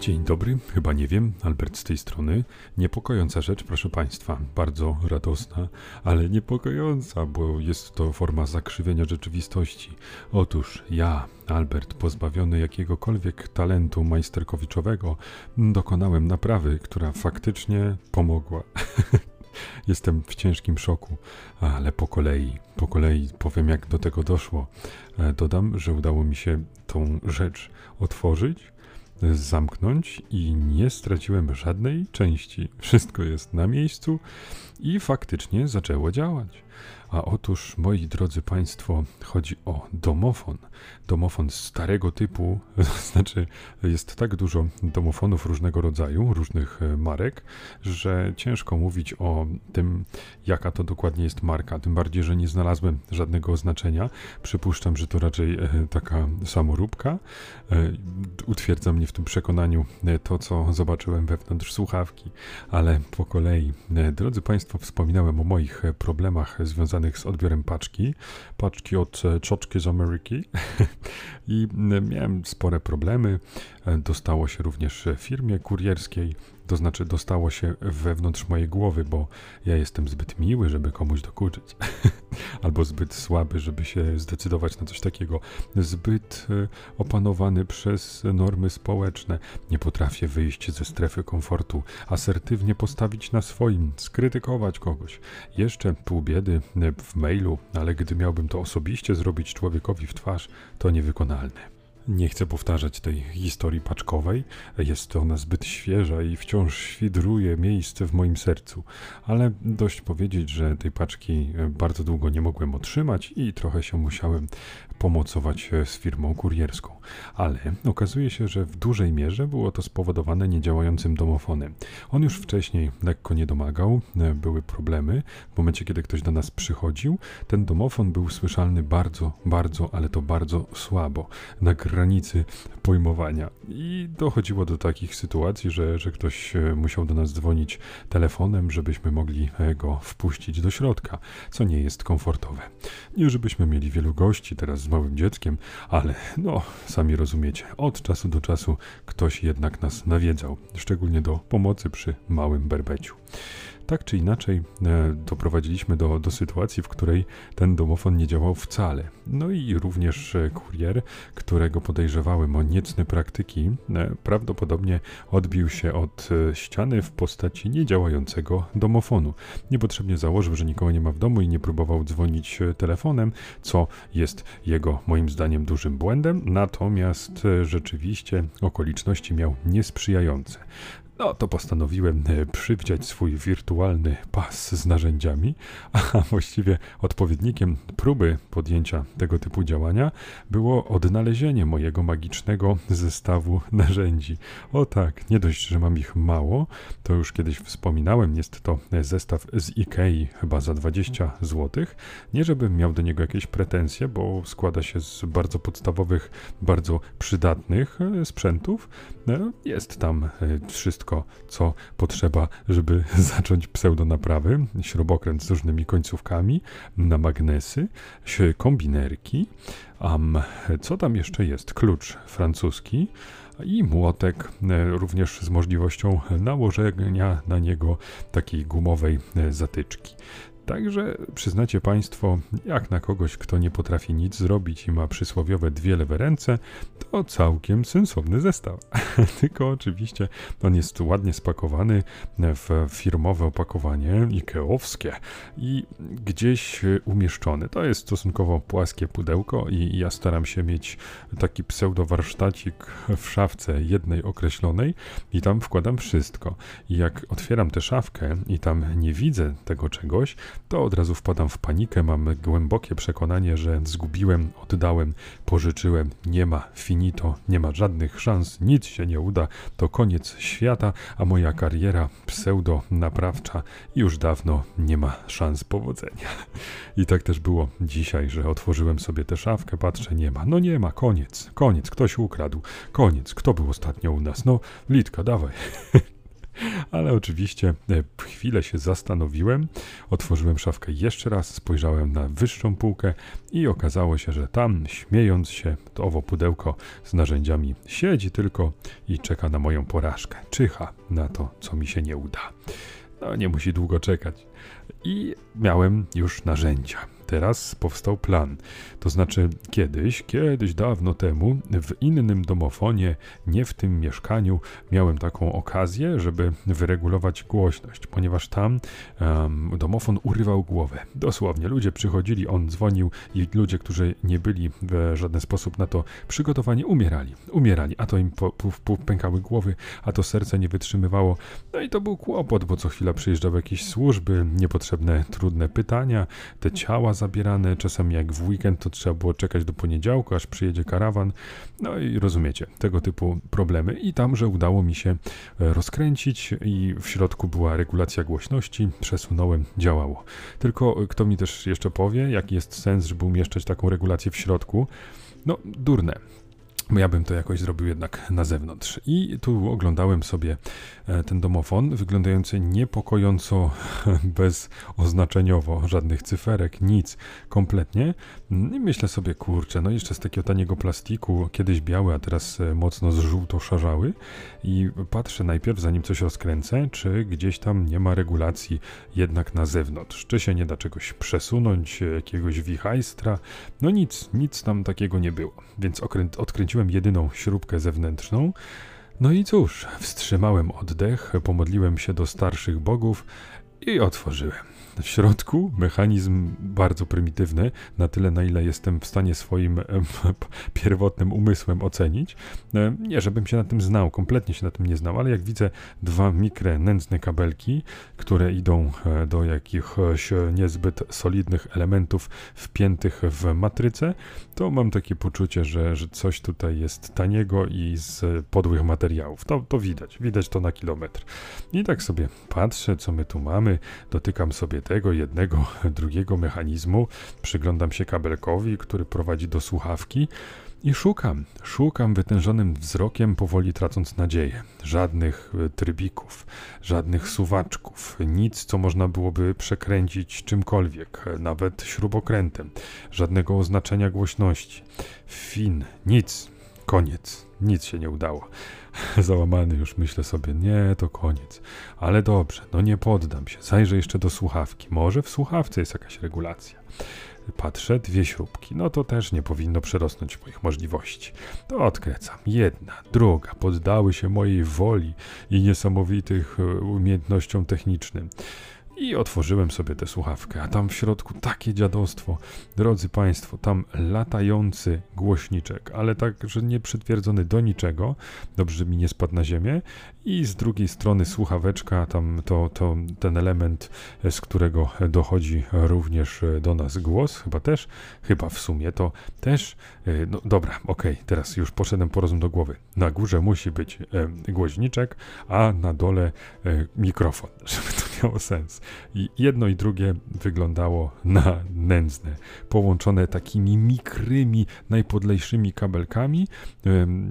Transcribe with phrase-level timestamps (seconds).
[0.00, 2.44] Dzień dobry, chyba nie wiem, Albert z tej strony.
[2.78, 5.68] Niepokojąca rzecz, proszę Państwa, bardzo radosna,
[6.04, 9.96] ale niepokojąca, bo jest to forma zakrzywienia rzeczywistości.
[10.32, 15.16] Otóż ja, Albert, pozbawiony jakiegokolwiek talentu majsterkowiczowego,
[15.58, 18.62] dokonałem naprawy, która faktycznie pomogła.
[19.88, 21.16] Jestem w ciężkim szoku,
[21.60, 24.66] ale po kolei, po kolei powiem jak do tego doszło.
[25.18, 28.72] E, Dodam, że udało mi się tą rzecz otworzyć,
[29.22, 32.68] zamknąć i nie straciłem żadnej części.
[32.78, 34.18] Wszystko jest na miejscu
[34.80, 36.62] i faktycznie zaczęło działać.
[37.10, 40.58] A otóż, moi drodzy Państwo, chodzi o domofon.
[41.08, 42.82] Domofon starego typu, to
[43.12, 43.46] znaczy
[43.82, 47.42] jest tak dużo domofonów różnego rodzaju, różnych e, marek,
[47.82, 50.04] że ciężko mówić o tym,
[50.46, 51.78] jaka to dokładnie jest marka.
[51.78, 54.10] Tym bardziej, że nie znalazłem żadnego oznaczenia.
[54.42, 57.18] Przypuszczam, że to raczej e, taka samoróbka.
[57.72, 57.92] E,
[58.46, 59.84] utwierdza mnie w tym przekonaniu
[60.22, 62.30] to, co zobaczyłem wewnątrz słuchawki,
[62.70, 63.72] ale po kolei.
[64.12, 68.14] Drodzy Państwo, wspominałem o moich problemach związanych z odbiorem paczki,
[68.56, 70.44] paczki od e, Czoczki z Ameryki.
[71.48, 71.68] I
[72.02, 73.38] miałem spore problemy.
[73.86, 76.34] E, dostało się również firmie kurierskiej,
[76.70, 79.28] to znaczy dostało się wewnątrz mojej głowy, bo
[79.66, 81.76] ja jestem zbyt miły, żeby komuś dokuczyć,
[82.62, 85.40] albo zbyt słaby, żeby się zdecydować na coś takiego,
[85.76, 86.68] zbyt e,
[86.98, 89.38] opanowany przez normy społeczne.
[89.70, 95.20] Nie potrafię wyjść ze strefy komfortu, asertywnie postawić na swoim, skrytykować kogoś.
[95.58, 96.60] Jeszcze pół biedy
[97.02, 101.79] w mailu, ale gdy miałbym to osobiście zrobić człowiekowi w twarz, to niewykonalne.
[102.10, 104.44] Nie chcę powtarzać tej historii paczkowej,
[104.78, 108.84] jest ona zbyt świeża i wciąż świdruje miejsce w moim sercu,
[109.26, 114.48] ale dość powiedzieć, że tej paczki bardzo długo nie mogłem otrzymać i trochę się musiałem
[115.00, 116.96] pomocować z firmą kurierską.
[117.34, 121.74] Ale okazuje się, że w dużej mierze było to spowodowane niedziałającym domofonem.
[122.10, 124.00] On już wcześniej lekko nie domagał,
[124.34, 125.22] były problemy.
[125.54, 130.22] W momencie, kiedy ktoś do nas przychodził, ten domofon był słyszalny bardzo, bardzo, ale to
[130.22, 131.28] bardzo słabo.
[131.60, 132.44] Na granicy
[132.82, 133.50] pojmowania.
[133.68, 137.78] I dochodziło do takich sytuacji, że, że ktoś e, musiał do nas dzwonić
[138.08, 141.18] telefonem, żebyśmy mogli e, go wpuścić do środka,
[141.50, 142.62] co nie jest komfortowe.
[143.16, 145.58] Nie żebyśmy mieli wielu gości teraz małym dzieckiem,
[145.88, 151.90] ale no, sami rozumiecie, od czasu do czasu ktoś jednak nas nawiedzał, szczególnie do pomocy
[151.90, 153.14] przy małym berbeciu
[153.90, 154.62] tak czy inaczej e,
[155.26, 157.24] doprowadziliśmy do, do sytuacji, w której
[157.54, 159.08] ten domofon nie działał wcale.
[159.26, 161.02] No i również e, kurier,
[161.34, 165.00] którego podejrzewałem o niecne praktyki, e, prawdopodobnie
[165.30, 169.34] odbił się od ściany w postaci niedziałającego domofonu.
[169.70, 174.44] Niepotrzebnie założył, że nikogo nie ma w domu i nie próbował dzwonić telefonem, co jest
[174.66, 180.58] jego moim zdaniem dużym błędem, natomiast rzeczywiście okoliczności miał niesprzyjające.
[181.20, 185.54] No to postanowiłem e, przywdziać swój wirtualny pas z narzędziami,
[186.12, 190.12] a właściwie odpowiednikiem próby podjęcia tego typu działania
[190.50, 194.36] było odnalezienie mojego magicznego zestawu narzędzi.
[194.72, 196.66] O tak, nie dość, że mam ich mało,
[197.02, 201.84] to już kiedyś wspominałem, jest to zestaw z Ikei chyba za 20 zł.
[202.34, 206.30] Nie żebym miał do niego jakieś pretensje, bo składa się z bardzo podstawowych,
[206.62, 208.88] bardzo przydatnych e, sprzętów.
[209.28, 210.28] E, jest tam
[210.68, 213.04] wszystko wszystko, co potrzeba, żeby
[213.34, 216.62] zacząć pseudonaprawy, śrubokręt z różnymi końcówkami,
[216.96, 217.88] na magnesy,
[218.56, 219.46] kombinerki,
[220.00, 220.38] um,
[220.80, 221.74] co tam jeszcze jest?
[221.74, 223.08] Klucz francuski
[223.64, 227.98] i młotek, e, również z możliwością nałożenia na niego
[228.32, 230.14] takiej gumowej e, zatyczki.
[230.70, 235.96] Także przyznacie Państwo, jak na kogoś, kto nie potrafi nic zrobić i ma przysłowiowe dwie
[235.96, 236.58] lewe ręce,
[237.10, 238.80] to całkiem sensowny zestaw.
[239.40, 240.28] Tylko oczywiście
[240.62, 242.02] on jest ładnie spakowany
[242.38, 245.12] w firmowe opakowanie ikeowskie
[245.56, 247.68] i gdzieś umieszczony.
[247.68, 250.98] To jest stosunkowo płaskie pudełko i ja staram się mieć
[251.38, 254.94] taki pseudo warsztacik w szafce jednej określonej
[255.32, 256.54] i tam wkładam wszystko.
[256.88, 260.36] I jak otwieram tę szafkę i tam nie widzę tego czegoś,
[260.68, 262.02] to od razu wpadam w panikę.
[262.02, 265.14] Mam głębokie przekonanie, że zgubiłem, oddałem,
[265.46, 266.10] pożyczyłem.
[266.26, 269.48] Nie ma finito, nie ma żadnych szans, nic się nie uda.
[269.76, 273.62] To koniec świata, a moja kariera pseudo-naprawcza
[273.96, 276.28] już dawno nie ma szans powodzenia.
[276.96, 280.44] I tak też było dzisiaj, że otworzyłem sobie tę szafkę, patrzę, nie ma.
[280.46, 282.62] No nie ma, koniec, koniec, ktoś ukradł,
[282.92, 283.34] koniec.
[283.34, 284.44] Kto był ostatnio u nas?
[284.44, 284.60] No,
[284.90, 285.52] Litka, dawaj.
[286.90, 289.68] Ale oczywiście e, chwilę się zastanowiłem,
[290.10, 293.14] otworzyłem szafkę jeszcze raz, spojrzałem na wyższą półkę
[293.52, 298.72] i okazało się, że tam, śmiejąc się, to owo pudełko z narzędziami siedzi tylko
[299.08, 300.38] i czeka na moją porażkę.
[300.50, 302.40] Czyha na to, co mi się nie uda.
[303.20, 304.46] No, nie musi długo czekać.
[305.04, 306.98] I miałem już narzędzia
[307.30, 308.56] teraz powstał plan.
[309.00, 313.16] To znaczy, kiedyś, kiedyś dawno temu, w innym domofonie,
[313.46, 314.60] nie w tym mieszkaniu,
[314.92, 318.80] miałem taką okazję, żeby wyregulować głośność, ponieważ tam
[319.20, 320.98] um, domofon urywał głowę.
[321.14, 326.04] Dosłownie, ludzie przychodzili, on dzwonił i ludzie, którzy nie byli w żaden sposób na to
[326.28, 327.34] przygotowani, umierali.
[327.52, 328.30] Umierali, a to im
[329.06, 331.36] pękały głowy, a to serce nie wytrzymywało.
[331.72, 336.26] No i to był kłopot, bo co chwila przyjeżdżały jakieś służby, niepotrzebne, trudne pytania,
[336.60, 337.76] te ciała zabierane.
[337.76, 341.32] Czasami jak w weekend to trzeba było czekać do poniedziałku, aż przyjedzie karawan.
[341.80, 343.92] No i rozumiecie, tego typu problemy.
[343.92, 349.64] I tam, że udało mi się e, rozkręcić i w środku była regulacja głośności, przesunąłem,
[349.78, 350.24] działało.
[350.58, 354.86] Tylko kto mi też jeszcze powie, jaki jest sens, żeby umieszczać taką regulację w środku?
[355.46, 356.14] No, durne.
[356.96, 359.00] Ja bym to jakoś zrobił jednak na zewnątrz.
[359.06, 360.56] I tu oglądałem sobie
[361.06, 363.70] e, ten domofon, wyglądający niepokojąco
[364.98, 367.16] bezoznaczeniowo, żadnych cyferek, nic,
[367.48, 368.14] kompletnie.
[368.50, 372.74] I myślę sobie, kurczę, no jeszcze z takiego taniego plastiku, kiedyś biały, a teraz e,
[372.74, 374.12] mocno zżółto-szarzały.
[374.64, 378.80] I patrzę najpierw, zanim coś rozkręcę, czy gdzieś tam nie ma regulacji
[379.16, 380.26] jednak na zewnątrz.
[380.26, 383.38] Czy się nie da czegoś przesunąć, jakiegoś wichajstra.
[383.80, 385.52] No nic, nic tam takiego nie było.
[385.78, 386.00] Więc
[386.36, 388.52] odkręciłem jedyną śrubkę zewnętrzną.
[389.20, 393.26] No i cóż, wstrzymałem oddech, pomodliłem się do starszych bogów
[393.80, 394.69] i otworzyłem.
[395.02, 399.80] W środku mechanizm bardzo prymitywny, na tyle na ile jestem w stanie swoim
[400.74, 402.36] pierwotnym umysłem ocenić.
[402.74, 405.42] E, nie, żebym się na tym znał, kompletnie się na tym nie znał, ale jak
[405.42, 405.70] widzę
[406.02, 407.82] dwa mikre nędzne kabelki,
[408.16, 414.14] które idą e, do jakichś niezbyt solidnych elementów wpiętych w matrycę,
[414.54, 419.44] to mam takie poczucie, że, że coś tutaj jest taniego i z podłych materiałów.
[419.44, 421.24] To, to widać, widać to na kilometr.
[421.72, 423.78] I tak sobie patrzę, co my tu mamy,
[424.10, 425.66] dotykam sobie tego jednego,
[425.98, 427.08] drugiego mechanizmu,
[427.42, 430.28] przyglądam się kabelkowi, który prowadzi do słuchawki.
[430.84, 434.62] I szukam, szukam wytężonym wzrokiem, powoli tracąc nadzieję.
[434.82, 436.46] Żadnych e, trybików,
[436.82, 442.70] żadnych suwaczków, nic, co można byłoby przekręcić czymkolwiek, e, nawet śrubokrętem,
[443.10, 444.82] żadnego oznaczenia głośności.
[445.26, 446.48] Fin, nic,
[446.86, 448.48] koniec, nic się nie udało.
[449.18, 451.62] Załamany już myślę sobie, nie, to koniec.
[451.96, 453.62] Ale dobrze, no nie poddam się.
[453.62, 454.86] Zajrzę jeszcze do słuchawki.
[454.90, 456.80] Może w słuchawce jest jakaś regulacja.
[457.56, 458.76] Patrzę, dwie śrubki.
[458.76, 461.32] No to też nie powinno przerosnąć moich możliwości.
[461.68, 462.38] To odkręcam.
[462.46, 465.14] Jedna, druga poddały się mojej woli
[465.50, 468.30] i niesamowitych e, umiejętnościom technicznym.
[469.00, 472.38] I otworzyłem sobie tę słuchawkę, a tam w środku takie dziadostwo.
[472.76, 478.16] Drodzy Państwo, tam latający głośniczek, ale tak, że nie przytwierdzony do niczego.
[478.56, 479.82] Dobrze, mi nie spadł na ziemię.
[480.24, 483.90] I z drugiej strony słuchaweczka, tam to, to ten element,
[484.30, 487.88] z którego dochodzi również do nas głos, chyba też,
[488.22, 489.76] chyba w sumie to też.
[490.06, 492.76] E, no dobra, okej, okay, teraz już poszedłem po rozum do głowy.
[492.96, 493.98] Na górze musi być
[494.48, 495.16] e, głośniczek,
[495.48, 496.32] a na dole
[496.66, 498.80] e, mikrofon, żeby to miało sens.
[499.14, 502.36] I jedno i drugie wyglądało na nędzne,
[502.68, 506.48] połączone takimi mikrymi, najpodlejszymi kabelkami.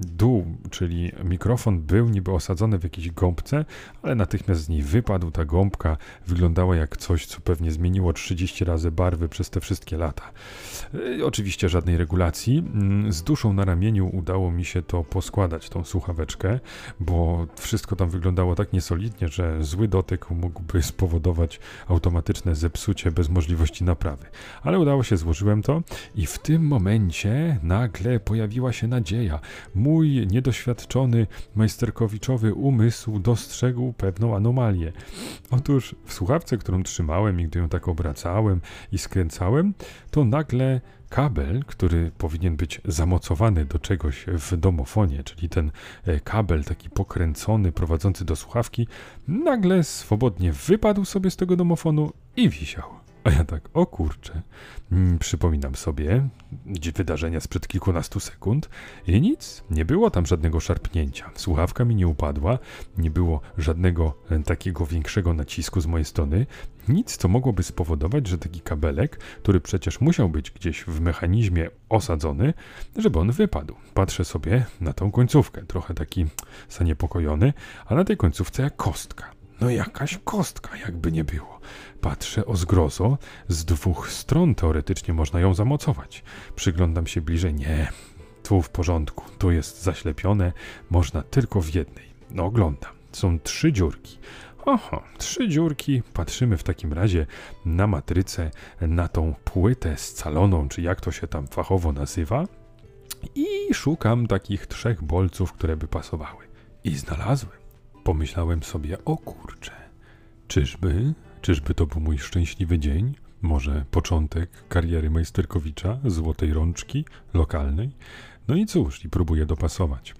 [0.00, 3.64] Dół, czyli mikrofon, był niby osadzony w jakiejś gąbce,
[4.02, 5.30] ale natychmiast z niej wypadł.
[5.30, 10.30] Ta gąbka wyglądała jak coś, co pewnie zmieniło 30 razy barwy przez te wszystkie lata.
[11.20, 12.58] E, oczywiście żadnej regulacji.
[12.58, 16.60] Mm, z duszą na ramieniu udało mi się to poskładać, tą słuchaweczkę,
[17.00, 21.49] bo wszystko tam wyglądało tak niesolidnie, że zły dotyk mógłby spowodować
[21.88, 24.26] automatyczne zepsucie bez możliwości naprawy.
[24.62, 25.82] Ale udało się, złożyłem to
[26.14, 29.40] i w tym momencie nagle pojawiła się nadzieja.
[29.74, 34.92] Mój niedoświadczony majsterkowiczowy umysł dostrzegł pewną anomalię.
[35.50, 38.60] Otóż w słuchawce, którą trzymałem i gdy ją tak obracałem
[38.92, 39.74] i skręcałem,
[40.10, 40.80] to nagle
[41.10, 45.70] kabel, który powinien być zamocowany do czegoś w domofonie, czyli ten
[46.06, 48.86] e, kabel taki pokręcony, prowadzący do słuchawki,
[49.28, 52.99] nagle swobodnie wypadł sobie z tego domofonu i wisiał.
[53.24, 54.42] A ja tak, o kurczę.
[54.92, 56.28] Mm, przypominam sobie
[56.96, 58.68] wydarzenia sprzed kilkunastu sekund
[59.06, 61.30] i nic, nie było tam żadnego szarpnięcia.
[61.34, 62.58] Słuchawka mi nie upadła,
[62.98, 66.46] nie było żadnego e, takiego większego nacisku z mojej strony.
[66.88, 72.54] Nic, co mogłoby spowodować, że taki kabelek, który przecież musiał być gdzieś w mechanizmie osadzony,
[72.96, 73.74] żeby on wypadł.
[73.94, 76.26] Patrzę sobie na tą końcówkę, trochę taki
[76.68, 77.52] zaniepokojony,
[77.86, 79.39] a na tej końcówce jak kostka.
[79.60, 81.60] No jakaś kostka, jakby nie było.
[82.00, 86.22] Patrzę o zgrozo, z dwóch stron teoretycznie można ją zamocować.
[86.56, 87.92] Przyglądam się bliżej, nie,
[88.42, 90.52] tu w porządku, tu jest zaślepione,
[90.90, 92.04] można tylko w jednej.
[92.30, 94.18] No oglądam, są trzy dziurki.
[94.64, 96.02] Oho, trzy dziurki.
[96.12, 97.26] Patrzymy w takim razie
[97.64, 98.50] na matrycę,
[98.80, 102.44] na tą płytę scaloną, czy jak to się tam fachowo nazywa.
[103.34, 106.44] I szukam takich trzech bolców, które by pasowały.
[106.84, 107.60] I znalazłem.
[108.04, 109.72] Pomyślałem sobie, o kurcze,
[110.48, 113.14] czyżby, czyżby to był mój szczęśliwy dzień?
[113.42, 117.04] Może początek kariery majsterkowicza, złotej rączki,
[117.34, 117.90] lokalnej?
[118.48, 120.14] No i cóż, i próbuję dopasować.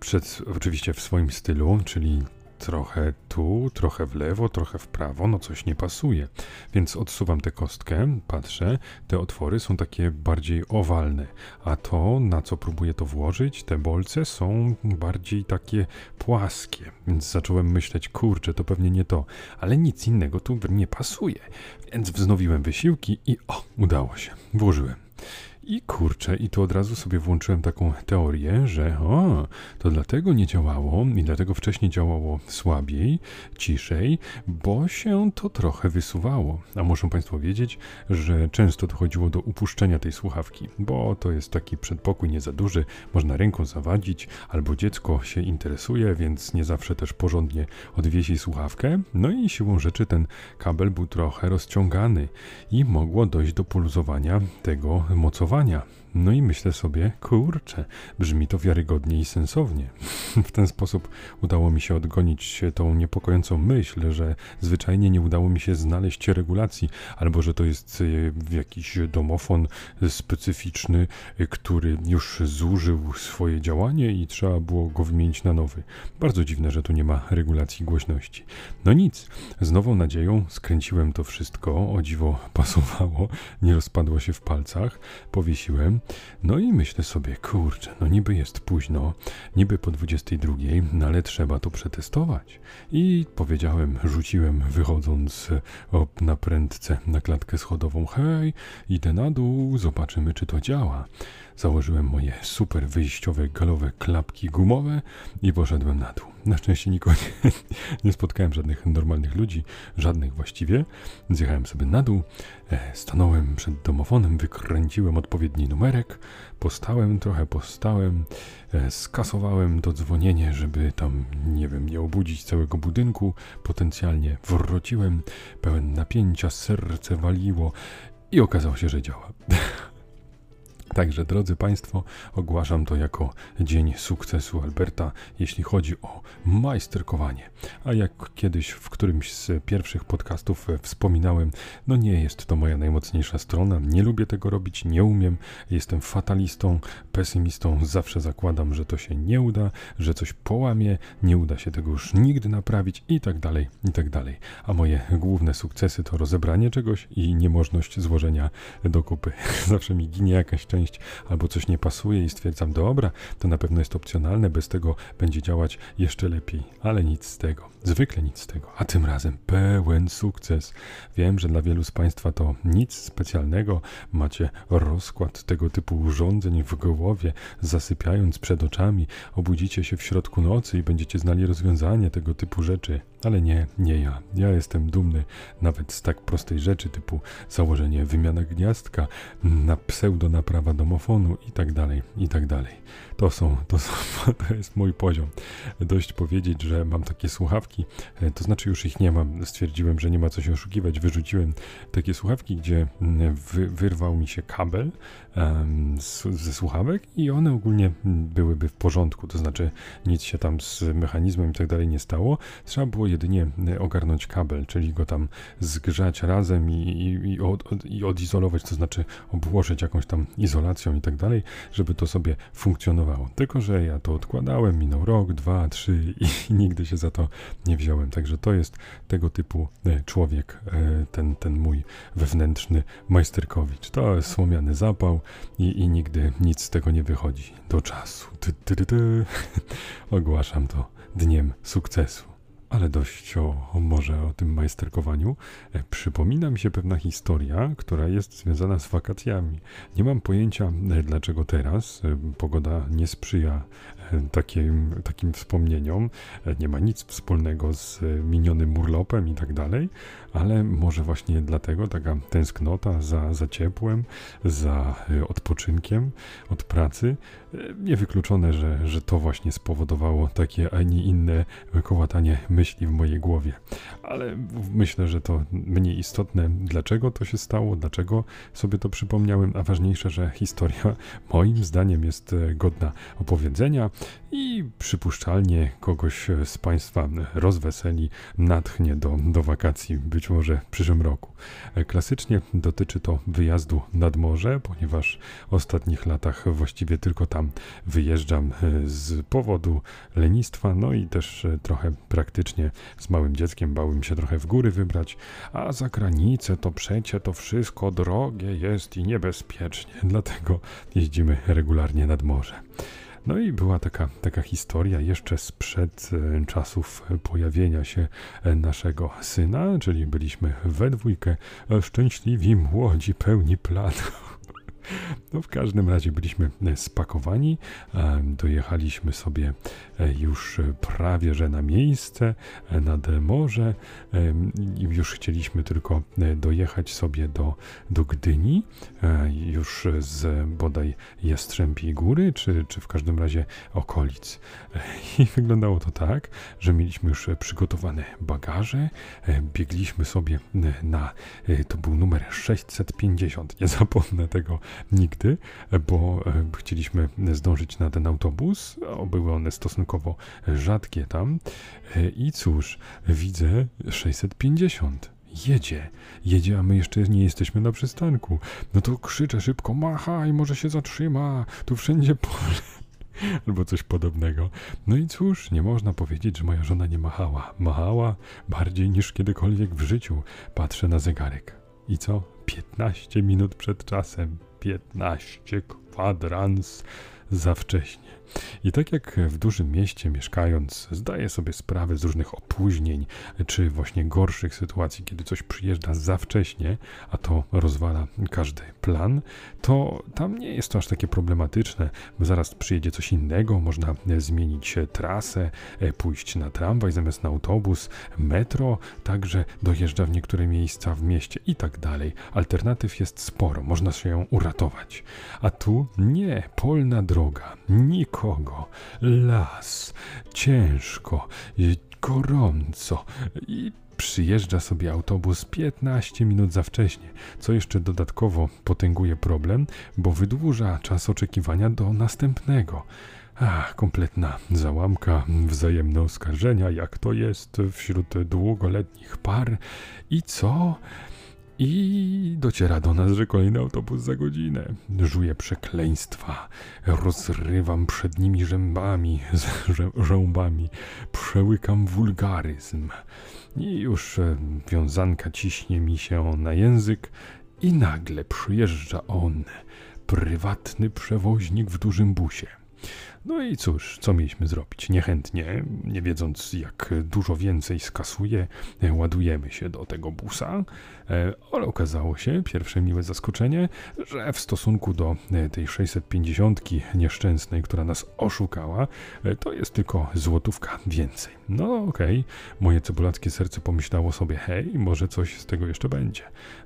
[0.00, 2.22] Przed, oczywiście w swoim stylu, czyli
[2.64, 6.28] trochę tu, trochę w lewo, trochę w prawo, no coś nie pasuje.
[6.74, 8.78] Więc odsuwam tę kostkę, patrzę,
[9.08, 11.26] te otwory są takie bardziej owalne,
[11.64, 15.86] a to, na co próbuję to włożyć, te bolce są bardziej takie
[16.18, 16.90] płaskie.
[17.06, 19.24] Więc zacząłem myśleć, kurczę, to pewnie nie to,
[19.60, 21.40] ale nic innego tu nie pasuje.
[21.92, 24.96] Więc wznowiłem wysiłki i o, udało się, włożyłem.
[25.66, 30.46] I kurczę, i tu od razu sobie włączyłem taką teorię, że o, to dlatego nie
[30.46, 33.18] działało i dlatego wcześniej działało słabiej,
[33.58, 36.60] ciszej, bo się to trochę wysuwało.
[36.76, 37.78] A muszą Państwo wiedzieć,
[38.10, 42.84] że często dochodziło do upuszczenia tej słuchawki, bo to jest taki przedpokój nie za duży,
[43.14, 47.66] można ręką zawadzić, albo dziecko się interesuje, więc nie zawsze też porządnie
[47.96, 49.02] odwiesi słuchawkę.
[49.14, 50.26] No i siłą rzeczy ten
[50.58, 52.28] kabel był trochę rozciągany
[52.70, 55.82] i mogło dojść do poluzowania tego mocowania zachowania
[56.14, 57.84] no i myślę sobie, kurczę,
[58.18, 59.90] brzmi to wiarygodnie i sensownie.
[60.48, 61.08] w ten sposób
[61.42, 66.88] udało mi się odgonić tą niepokojącą myśl, że zwyczajnie nie udało mi się znaleźć regulacji,
[67.16, 68.02] albo że to jest
[68.52, 69.68] e, jakiś domofon
[70.08, 71.06] specyficzny,
[71.38, 75.82] e, który już zużył swoje działanie i trzeba było go wymienić na nowy.
[76.20, 78.44] Bardzo dziwne, że tu nie ma regulacji głośności.
[78.84, 79.28] No nic,
[79.60, 83.28] z nową nadzieją skręciłem to wszystko, o dziwo pasowało,
[83.62, 84.98] nie rozpadło się w palcach,
[85.30, 86.00] powiesiłem.
[86.42, 89.14] No i myślę sobie, kurczę, no niby jest późno,
[89.56, 90.54] niby po 22,
[90.92, 92.60] no ale trzeba to przetestować.
[92.92, 95.48] I powiedziałem, rzuciłem wychodząc
[96.20, 98.54] na prędce na klatkę schodową, hej,
[98.88, 101.04] idę na dół, zobaczymy czy to działa.
[101.56, 105.02] Założyłem moje super wyjściowe galowe klapki gumowe
[105.42, 106.33] i poszedłem na dół.
[106.46, 107.50] Na szczęście nikogo nie,
[108.04, 109.64] nie spotkałem żadnych normalnych ludzi,
[109.96, 110.84] żadnych właściwie.
[111.30, 112.22] Zjechałem sobie na dół,
[112.72, 116.18] e, stanąłem przed domofonem, wykręciłem odpowiedni numerek,
[116.58, 118.24] postałem trochę, postałem,
[118.72, 123.34] e, skasowałem to dzwonienie, żeby tam, nie wiem, nie obudzić całego budynku.
[123.62, 125.22] Potencjalnie wróciłem,
[125.60, 127.72] pełen napięcia, serce waliło
[128.32, 129.32] i okazało się, że działa.
[130.94, 137.50] Także, drodzy Państwo, ogłaszam to jako dzień sukcesu Alberta, jeśli chodzi o majsterkowanie.
[137.84, 141.50] A jak kiedyś w którymś z pierwszych podcastów wspominałem,
[141.86, 145.36] no nie jest to moja najmocniejsza strona, nie lubię tego robić, nie umiem,
[145.70, 146.80] jestem fatalistą,
[147.12, 151.90] pesymistą, zawsze zakładam, że to się nie uda, że coś połamie, nie uda się tego
[151.90, 154.38] już nigdy naprawić i tak dalej, i tak dalej.
[154.64, 158.50] A moje główne sukcesy to rozebranie czegoś i niemożność złożenia
[158.84, 159.32] do kupy.
[159.66, 163.58] Zawsze mi ginie jakaś część część albo coś nie pasuje i stwierdzam, dobra, to na
[163.58, 168.38] pewno jest opcjonalne, bez tego będzie działać jeszcze lepiej, ale nic z tego, zwykle nic
[168.38, 170.74] z tego, a tym razem pełen sukces.
[171.16, 173.80] Wiem, że dla wielu z Państwa to nic specjalnego,
[174.12, 180.78] macie rozkład tego typu urządzeń w głowie, zasypiając przed oczami, obudzicie się w środku nocy
[180.78, 183.00] i będziecie znali rozwiązanie tego typu rzeczy.
[183.26, 184.18] Ale nie, nie ja.
[184.34, 185.24] Ja jestem dumny
[185.62, 189.06] nawet z tak prostej rzeczy typu założenie wymiana gniazdka,
[189.44, 192.74] na pseudo naprawa domofonu i tak dalej, i tak dalej.
[193.16, 193.92] To są, to są,
[194.48, 195.26] to jest mój poziom.
[195.80, 197.84] Dość powiedzieć, że mam takie słuchawki,
[198.20, 199.46] e, to znaczy już ich nie mam.
[199.46, 201.00] Stwierdziłem, że nie ma co się oszukiwać.
[201.00, 201.52] Wyrzuciłem
[201.92, 204.92] takie słuchawki, gdzie mm, wy, wyrwał mi się kabel
[205.36, 209.70] um, z, ze słuchawek i one ogólnie byłyby w porządku, to znaczy
[210.06, 212.38] nic się tam z mechanizmem i tak dalej nie stało.
[212.64, 213.46] Trzeba było jedynie
[213.78, 215.28] ogarnąć kabel, czyli go tam
[215.60, 221.00] zgrzać razem i, i, i, od, i odizolować, to znaczy obłożyć jakąś tam izolacją i
[221.00, 221.42] tak dalej,
[221.72, 223.28] żeby to sobie funkcjonowało.
[223.34, 227.28] Tylko, że ja to odkładałem, minął rok, dwa, trzy i nigdy się za to
[227.66, 228.10] nie wziąłem.
[228.10, 228.76] Także to jest
[229.08, 229.68] tego typu
[230.06, 230.60] człowiek,
[231.12, 231.84] ten, ten mój
[232.16, 233.90] wewnętrzny majsterkowicz.
[233.90, 235.20] To jest słomiany zapał
[235.58, 238.26] i, i nigdy nic z tego nie wychodzi do czasu.
[238.40, 239.24] Ty, ty, ty,
[240.10, 242.33] Ogłaszam to dniem sukcesu.
[242.74, 245.36] Ale dość o, o, może o tym majsterkowaniu.
[245.72, 249.60] E, przypomina mi się pewna historia, która jest związana z wakacjami.
[249.96, 252.02] Nie mam pojęcia, e, dlaczego teraz.
[252.04, 253.62] E, pogoda nie sprzyja
[254.32, 256.10] takim, takim wspomnieniom.
[256.60, 259.88] Nie ma nic wspólnego z minionym urlopem i tak dalej,
[260.32, 264.04] ale może właśnie dlatego taka tęsknota za, za ciepłem,
[264.44, 264.94] za
[265.28, 266.10] odpoczynkiem
[266.50, 267.16] od pracy.
[267.78, 271.44] Niewykluczone, że, że to właśnie spowodowało takie, a nie inne
[271.82, 273.52] kołatanie myśli w mojej głowie.
[274.02, 274.36] Ale
[274.74, 280.10] myślę, że to mniej istotne, dlaczego to się stało, dlaczego sobie to przypomniałem, a ważniejsze,
[280.10, 280.96] że historia
[281.32, 283.88] moim zdaniem jest godna opowiedzenia
[284.32, 291.32] i przypuszczalnie kogoś z Państwa rozweseli, natchnie do, do wakacji, być może w przyszłym roku.
[291.86, 295.18] Klasycznie dotyczy to wyjazdu nad morze, ponieważ
[295.50, 297.50] w ostatnich latach właściwie tylko tam
[297.86, 298.50] wyjeżdżam
[298.84, 299.80] z powodu
[300.16, 305.16] lenistwa, no i też trochę praktycznie z małym dzieckiem bałem się trochę w góry wybrać,
[305.52, 310.60] a za granicę to przecie to wszystko drogie jest i niebezpiecznie, dlatego
[310.94, 312.54] jeździmy regularnie nad morze.
[313.26, 318.08] No i była taka, taka historia jeszcze sprzed e, czasów pojawienia się
[318.42, 321.36] e, naszego syna, czyli byliśmy we dwójkę
[321.70, 324.38] e, szczęśliwi, młodzi, pełni planów.
[325.32, 327.58] No w każdym razie byliśmy e, spakowani,
[328.22, 329.52] dojechaliśmy sobie
[330.00, 332.34] e, już prawie że na miejsce,
[332.70, 333.74] e, nad morze
[334.76, 336.02] i już chcieliśmy tylko
[336.36, 337.54] dojechać sobie do,
[337.90, 338.62] do Gdyni,
[339.46, 344.40] już z bodaj Jastrzębiej Góry, czy, czy w każdym razie okolic.
[345.18, 346.28] I wyglądało to tak,
[346.60, 348.88] że mieliśmy już przygotowane bagaże,
[349.54, 350.38] biegliśmy sobie
[350.82, 351.12] na,
[351.68, 354.58] to był numer 650, nie zapomnę tego
[354.92, 355.38] nigdy,
[355.88, 358.76] bo e, chcieliśmy zdążyć na ten autobus.
[359.06, 360.16] Były one stosunkowo
[360.48, 361.38] rzadkie tam.
[361.96, 362.78] E, I cóż,
[363.08, 365.14] widzę 650
[365.46, 365.90] jedzie,
[366.24, 368.38] jedzie, a my jeszcze nie jesteśmy na przystanku.
[368.74, 372.60] No to krzyczę szybko, machaj, może się zatrzyma, tu wszędzie pole.
[373.46, 374.50] Albo coś podobnego.
[374.86, 377.54] No i cóż, nie można powiedzieć, że moja żona nie machała.
[377.58, 378.16] Machała
[378.48, 380.22] bardziej niż kiedykolwiek w życiu.
[380.54, 381.56] Patrzę na zegarek.
[381.88, 382.22] I co?
[382.46, 384.38] 15 minut przed czasem.
[384.64, 386.84] 15 kwadrans
[387.30, 388.10] za wcześnie.
[388.64, 393.06] I tak jak w dużym mieście mieszkając, zdaję sobie sprawę z różnych opóźnień,
[393.46, 396.76] czy właśnie gorszych sytuacji, kiedy coś przyjeżdża za wcześnie,
[397.10, 399.22] a to rozwala każdy plan,
[399.62, 404.74] to tam nie jest to aż takie problematyczne, bo zaraz przyjedzie coś innego, można zmienić
[404.92, 405.50] trasę,
[405.96, 411.56] pójść na tramwaj zamiast na autobus, metro także dojeżdża w niektóre miejsca w mieście i
[411.56, 412.12] tak dalej.
[412.32, 415.04] Alternatyw jest sporo, można się uratować.
[415.42, 418.68] A tu nie, polna droga, nikogo nikogo.
[419.02, 419.94] Las,
[420.34, 421.28] ciężko,
[422.00, 423.04] gorąco
[423.48, 430.78] i przyjeżdża sobie autobus 15 minut za wcześnie, co jeszcze dodatkowo potęguje problem, bo wydłuża
[430.82, 432.82] czas oczekiwania do następnego.
[433.36, 439.58] Ach, kompletna załamka, wzajemne oskarżenia, jak to jest wśród długoletnich par.
[440.10, 440.78] I co?
[441.58, 444.74] I dociera do nas, że kolejny autobus za godzinę.
[445.00, 446.48] Żuję przekleństwa,
[446.86, 449.20] rozrywam przed nimi rzębami,
[450.08, 450.68] rzębami,
[451.12, 452.88] przełykam wulgaryzm.
[453.56, 454.36] I już e,
[454.70, 457.10] wiązanka ciśnie mi się na język
[457.62, 459.44] i nagle przyjeżdża on,
[460.06, 462.63] prywatny przewoźnik w dużym busie.
[463.24, 464.88] No i cóż, co mieliśmy zrobić?
[464.88, 468.46] Niechętnie, nie wiedząc jak dużo więcej skasuje,
[468.92, 470.64] ładujemy się do tego busa,
[471.10, 473.68] e, ale okazało się, pierwsze miłe zaskoczenie,
[474.06, 476.60] że w stosunku do e, tej 650
[476.94, 478.88] nieszczęsnej, która nas oszukała,
[479.24, 481.34] e, to jest tylko złotówka więcej.
[481.48, 482.60] No okej, okay.
[482.60, 486.22] moje cebulackie serce pomyślało sobie, hej, może coś z tego jeszcze będzie.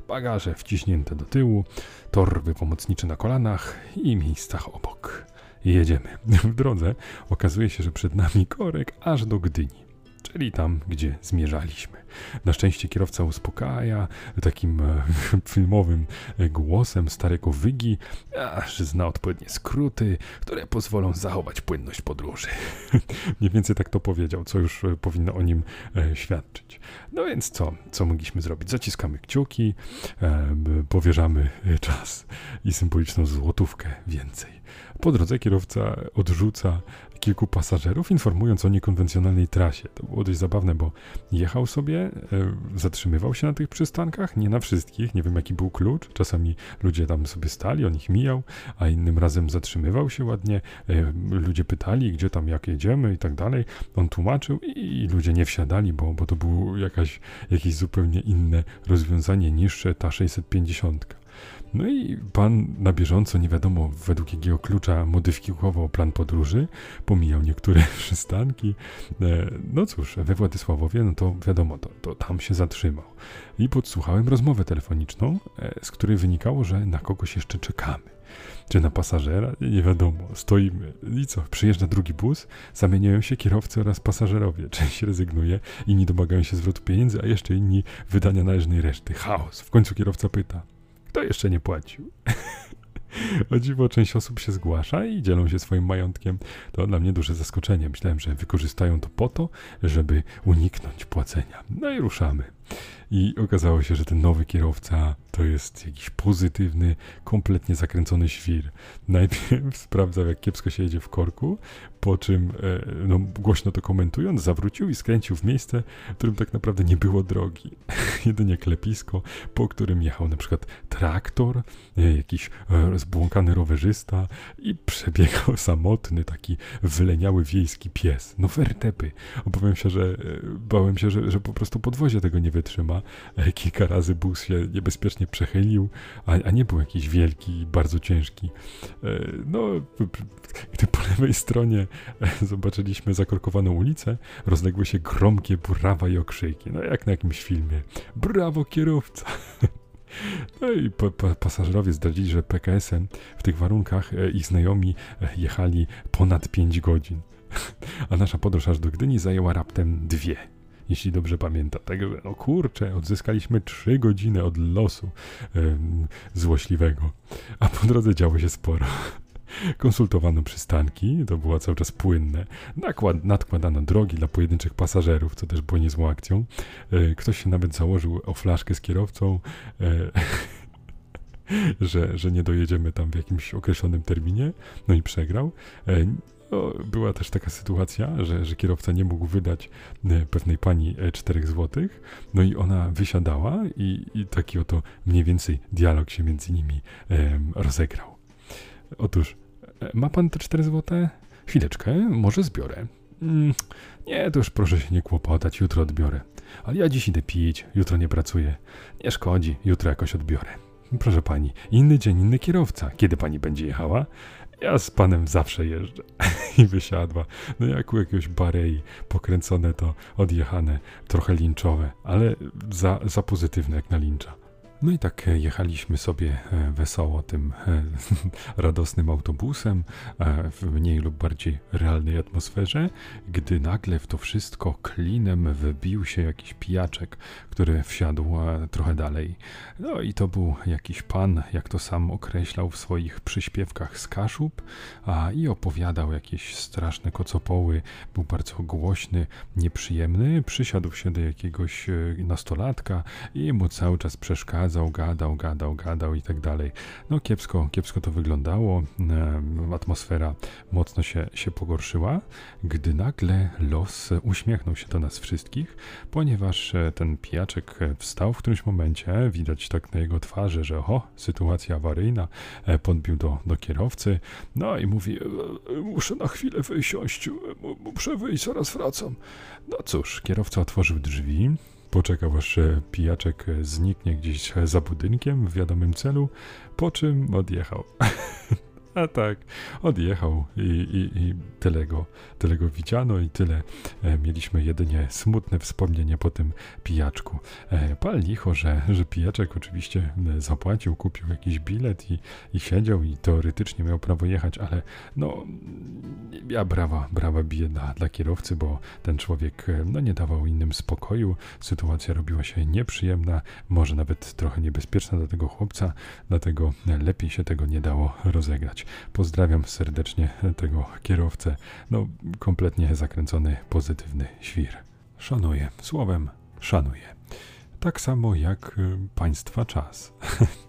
[0.09, 1.65] Bagaże wciśnięte do tyłu,
[2.11, 5.29] torby pomocnicze na kolanach i miejscach obok
[5.65, 6.19] jedziemy.
[6.27, 6.95] W drodze
[7.31, 9.89] okazuje się, że przed nami korek aż do Gdyni.
[10.23, 11.99] czyli tam, gdzie zmierzaliśmy.
[12.45, 14.09] Na szczęście kierowca uspokaja
[14.43, 15.03] takim e,
[15.55, 16.07] filmowym
[16.39, 17.99] e, głosem starego wygi,
[18.55, 22.49] aż zna odpowiednie skróty, które pozwolą zachować płynność podróży.
[23.41, 25.63] Mniej więcej tak to powiedział, co już e, powinno o nim
[26.15, 26.81] świadczyć.
[27.13, 27.73] No więc co?
[27.91, 28.71] Co mogliśmy zrobić?
[28.71, 29.75] Zaciskamy kciuki,
[30.89, 32.27] powierzamy czas
[32.65, 34.59] i symboliczną złotówkę więcej.
[35.01, 36.81] Po drodze kierowca odrzuca
[37.21, 39.89] kilku pasażerów, informując o niekonwencjonalnej trasie.
[39.95, 40.93] To było dość zabawne, bo
[41.33, 42.11] jechał sobie, e,
[42.75, 46.13] zatrzymywał się na tych przystankach, nie na wszystkich, nie wiem jaki był klucz.
[46.13, 48.43] Czasami ludzie tam sobie stali, on ich mijał,
[48.79, 50.61] a innym razem zatrzymywał się ładnie.
[50.89, 53.65] E, ludzie pytali, gdzie tam, jak jedziemy i tak dalej.
[53.97, 59.51] On tłumaczył i, ludzie nie wsiadali, bo, bo to było jakaś, jakieś zupełnie inne rozwiązanie
[59.51, 61.18] niż ta 650.
[61.75, 66.69] No i pan na bieżąco, nie wiadomo według jakiego klucza, modyfikował plan podróży,
[67.07, 68.75] pomijał niektóre przystanki.
[69.21, 73.05] E, no cóż, we Władysławowie, no to wiadomo, to, to tam się zatrzymał.
[73.59, 78.19] I podsłuchałem rozmowę telefoniczną, e, z której wynikało, że na kogoś jeszcze czekamy.
[78.69, 79.53] Czy na pasażera?
[79.61, 80.29] Nie wiadomo.
[80.35, 80.93] Stoimy.
[81.17, 81.43] I co?
[81.51, 84.69] Przyjeżdża drugi bus, zamieniają się kierowcy oraz pasażerowie.
[84.79, 89.15] Część rezygnuje, inni domagają się zwrotu pieniędzy, a jeszcze inni wydania należnej reszty.
[89.15, 89.61] Chaos.
[89.61, 90.63] W końcu kierowca pyta,
[91.09, 92.11] kto jeszcze nie płacił?
[93.51, 96.39] O dziwo, część osób się zgłasza i dzielą się swoim majątkiem.
[96.73, 97.89] To dla mnie duże zaskoczenie.
[97.89, 99.49] Myślałem, że wykorzystają to po to,
[99.83, 101.65] żeby uniknąć płacenia.
[101.71, 102.45] No i ruszamy.
[103.11, 108.71] I okazało się, że ten nowy kierowca to jest jakiś pozytywny, kompletnie zakręcony świr.
[109.09, 111.59] Najpierw sprawdzał, jak kiepsko się jedzie w korku,
[112.01, 116.53] po czym, e, no, głośno to komentując, zawrócił i skręcił w miejsce, w którym tak
[116.53, 117.71] naprawdę nie było drogi.
[118.27, 119.23] Jedynie klepisko,
[119.55, 121.63] po którym jechał na przykład traktor,
[121.99, 124.29] e, jakiś e, zbłąkany rowerzysta
[124.59, 128.35] i przebiegał samotny, taki wyleniały wiejski pies.
[128.39, 129.11] No wertepy.
[129.47, 130.17] Obawiam się, że
[130.69, 133.03] bałem się, że, że po prostu podwozie tego nie wytrzyma.
[133.55, 135.89] Kilka razy bus się niebezpiecznie przechylił,
[136.27, 138.51] a, a nie był jakiś wielki, bardzo ciężki.
[139.47, 139.61] No,
[140.73, 141.87] gdy po lewej stronie
[142.43, 144.17] zobaczyliśmy zakorkowaną ulicę,
[144.47, 146.71] rozległy się gromkie brawa i okrzyki.
[146.73, 147.83] No jak na jakimś filmie.
[148.17, 149.27] Brawo kierowca!
[150.61, 155.29] No i pa, pa, pasażerowie zdradzili, że PKS-em w tych warunkach e, ich znajomi e,
[155.37, 157.21] jechali ponad 5 godzin.
[158.11, 160.58] A nasza podróż aż do Gdyni zajęła raptem dwie
[160.89, 161.83] jeśli dobrze pamiętam.
[161.85, 165.11] Także, no kurczę, odzyskaliśmy 3 godziny od losu
[166.35, 167.11] złośliwego,
[167.61, 168.87] a po drodze działo się sporo.
[169.79, 172.47] Konsultowano przystanki, to było cały czas płynne.
[172.77, 176.45] Nakład, nadkładano drogi dla pojedynczych pasażerów, co też było niezłą akcją.
[176.93, 179.41] E, ktoś się nawet założył o flaszkę z kierowcą.
[179.81, 180.11] E,
[181.81, 184.53] że, że nie dojedziemy tam w jakimś określonym terminie,
[184.89, 185.53] no i przegrał.
[186.53, 189.71] E, no, była też taka sytuacja, że, że kierowca nie mógł wydać
[190.31, 191.89] pewnej pani 4 zł,
[192.35, 196.81] no i ona wysiadała i, i taki oto mniej więcej dialog się między nimi
[197.55, 198.19] rozegrał.
[198.99, 199.37] Otóż,
[199.81, 201.11] e, ma pan te 4 złote?
[201.47, 202.87] Chwileczkę, może zbiorę.
[203.23, 203.55] Mm,
[204.07, 206.21] nie, to już proszę się nie kłopotać, jutro odbiorę.
[206.65, 208.57] Ale ja dziś idę pić, jutro nie pracuję.
[209.05, 210.68] Nie szkodzi, jutro jakoś odbiorę.
[211.01, 212.91] Proszę pani, inny dzień, inny kierowca.
[212.97, 214.07] Kiedy pani będzie jechała?
[214.61, 216.03] Ja z panem zawsze jeżdżę.
[216.59, 217.25] I wysiadła.
[217.61, 222.35] No jak u jakiegoś barei, pokręcone to, odjechane, trochę linczowe, ale
[222.71, 224.35] za, za pozytywne jak na lincza.
[224.83, 227.83] No i tak e, jechaliśmy sobie e, wesoło tym e,
[228.63, 229.85] radosnym autobusem
[230.51, 232.91] w mniej lub bardziej realnej atmosferze,
[233.29, 237.17] gdy nagle w to wszystko klinem wybił się jakiś pijaczek,
[237.51, 238.37] który wsiadł
[238.71, 239.35] trochę dalej.
[239.79, 244.63] No i to był jakiś pan, jak to sam określał w swoich przyśpiewkach z Kaszub,
[245.07, 247.83] a i opowiadał jakieś straszne kocopoły,
[248.15, 251.87] był bardzo głośny, nieprzyjemny, przysiadł się do jakiegoś
[252.19, 253.03] nastolatka
[253.35, 256.73] i mu cały czas przeszkadzał przeszkadzał, gadał, gadał, gadał i tak dalej.
[257.11, 258.83] No kiepsko, kiepsko to wyglądało,
[259.75, 260.35] atmosfera
[260.73, 262.21] mocno się, się pogorszyła,
[262.65, 265.77] gdy nagle los uśmiechnął się do nas wszystkich,
[266.11, 270.79] ponieważ e, ten pijaczek e, wstał w którymś momencie, widać tak na jego twarzy, że
[270.79, 272.29] o, sytuacja awaryjna,
[272.67, 274.21] e, podbił do, do kierowcy,
[274.57, 275.19] no i mówi,
[275.83, 277.31] muszę na chwilę wysiąść,
[277.81, 279.15] muszę wyjść, zaraz wracam.
[279.69, 281.51] No cóż, kierowca otworzył drzwi,
[281.91, 286.29] Poczekał aż e, pijaczek e, zniknie gdzieś za budynkiem w wiadomym celu,
[286.77, 287.85] po czym odjechał.
[289.03, 289.39] A tak,
[289.83, 292.07] odjechał i, i, i tyle, go,
[292.39, 293.63] tyle go widziano i tyle.
[294.03, 296.53] E, mieliśmy jedynie smutne wspomnienie po tym
[296.85, 297.39] pijaczku.
[297.71, 302.19] E, pal licho, że, że pijaczek oczywiście e, zapłacił, kupił jakiś bilet i,
[302.55, 304.83] i siedział i teoretycznie miał prawo jechać, ale
[305.17, 305.47] no
[306.51, 310.73] ja brawa, brawa biję dla, dla kierowcy, bo ten człowiek e, no nie dawał innym
[310.73, 311.37] spokoju.
[311.61, 315.93] Sytuacja robiła się nieprzyjemna, może nawet trochę niebezpieczna dla tego chłopca,
[316.29, 318.87] dlatego lepiej się tego nie dało rozegrać.
[319.13, 321.57] Pozdrawiam serdecznie tego kierowcę.
[321.91, 322.07] No,
[322.39, 324.77] kompletnie zakręcony, pozytywny świr.
[325.19, 327.15] Szanuję, słowem szanuję.
[327.81, 330.13] Tak samo jak y, państwa czas.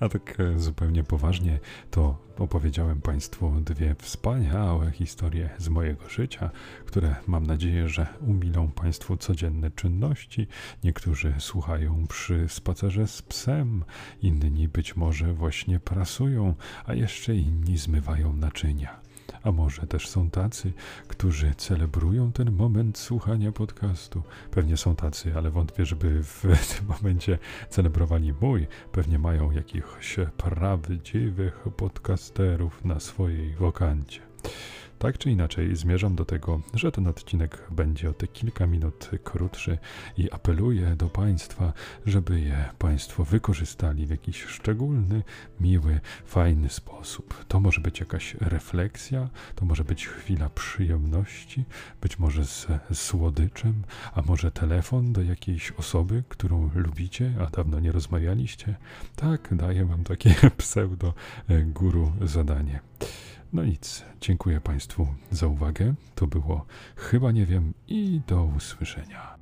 [0.00, 1.58] A tak e, zupełnie poważnie,
[1.90, 6.50] to opowiedziałem Państwu dwie wspaniałe historie z mojego życia,
[6.86, 10.46] które mam nadzieję, że umilą Państwu codzienne czynności.
[10.84, 13.84] Niektórzy słuchają przy spacerze z psem,
[14.22, 16.54] inni być może właśnie prasują,
[16.86, 19.01] a jeszcze inni zmywają naczynia.
[19.42, 20.72] A może też są tacy,
[21.08, 24.22] którzy celebrują ten moment słuchania podcastu.
[24.50, 26.42] Pewnie są tacy, ale wątpię, żeby w
[26.76, 28.66] tym momencie celebrowali mój.
[28.92, 34.20] Pewnie mają jakichś prawdziwych podcasterów na swojej wokancie.
[35.02, 39.78] Tak czy inaczej, zmierzam do tego, że ten odcinek będzie o te kilka minut krótszy
[40.18, 41.72] i apeluję do Państwa,
[42.06, 45.22] żeby je Państwo wykorzystali w jakiś szczególny,
[45.60, 47.44] miły, fajny sposób.
[47.48, 51.64] To może być jakaś refleksja, to może być chwila przyjemności,
[52.00, 53.82] być może z, słodyczem,
[54.14, 58.76] a może telefon do jakiejś osoby, którą lubicie, a dawno nie rozmawialiście.
[59.16, 61.14] Tak, daję Wam takie pseudo
[61.48, 61.64] e,
[62.26, 62.80] zadanie.
[63.52, 65.94] No nic, dziękuję Państwu za uwagę.
[66.14, 69.36] To było chyba nie wiem i do usłyszenia.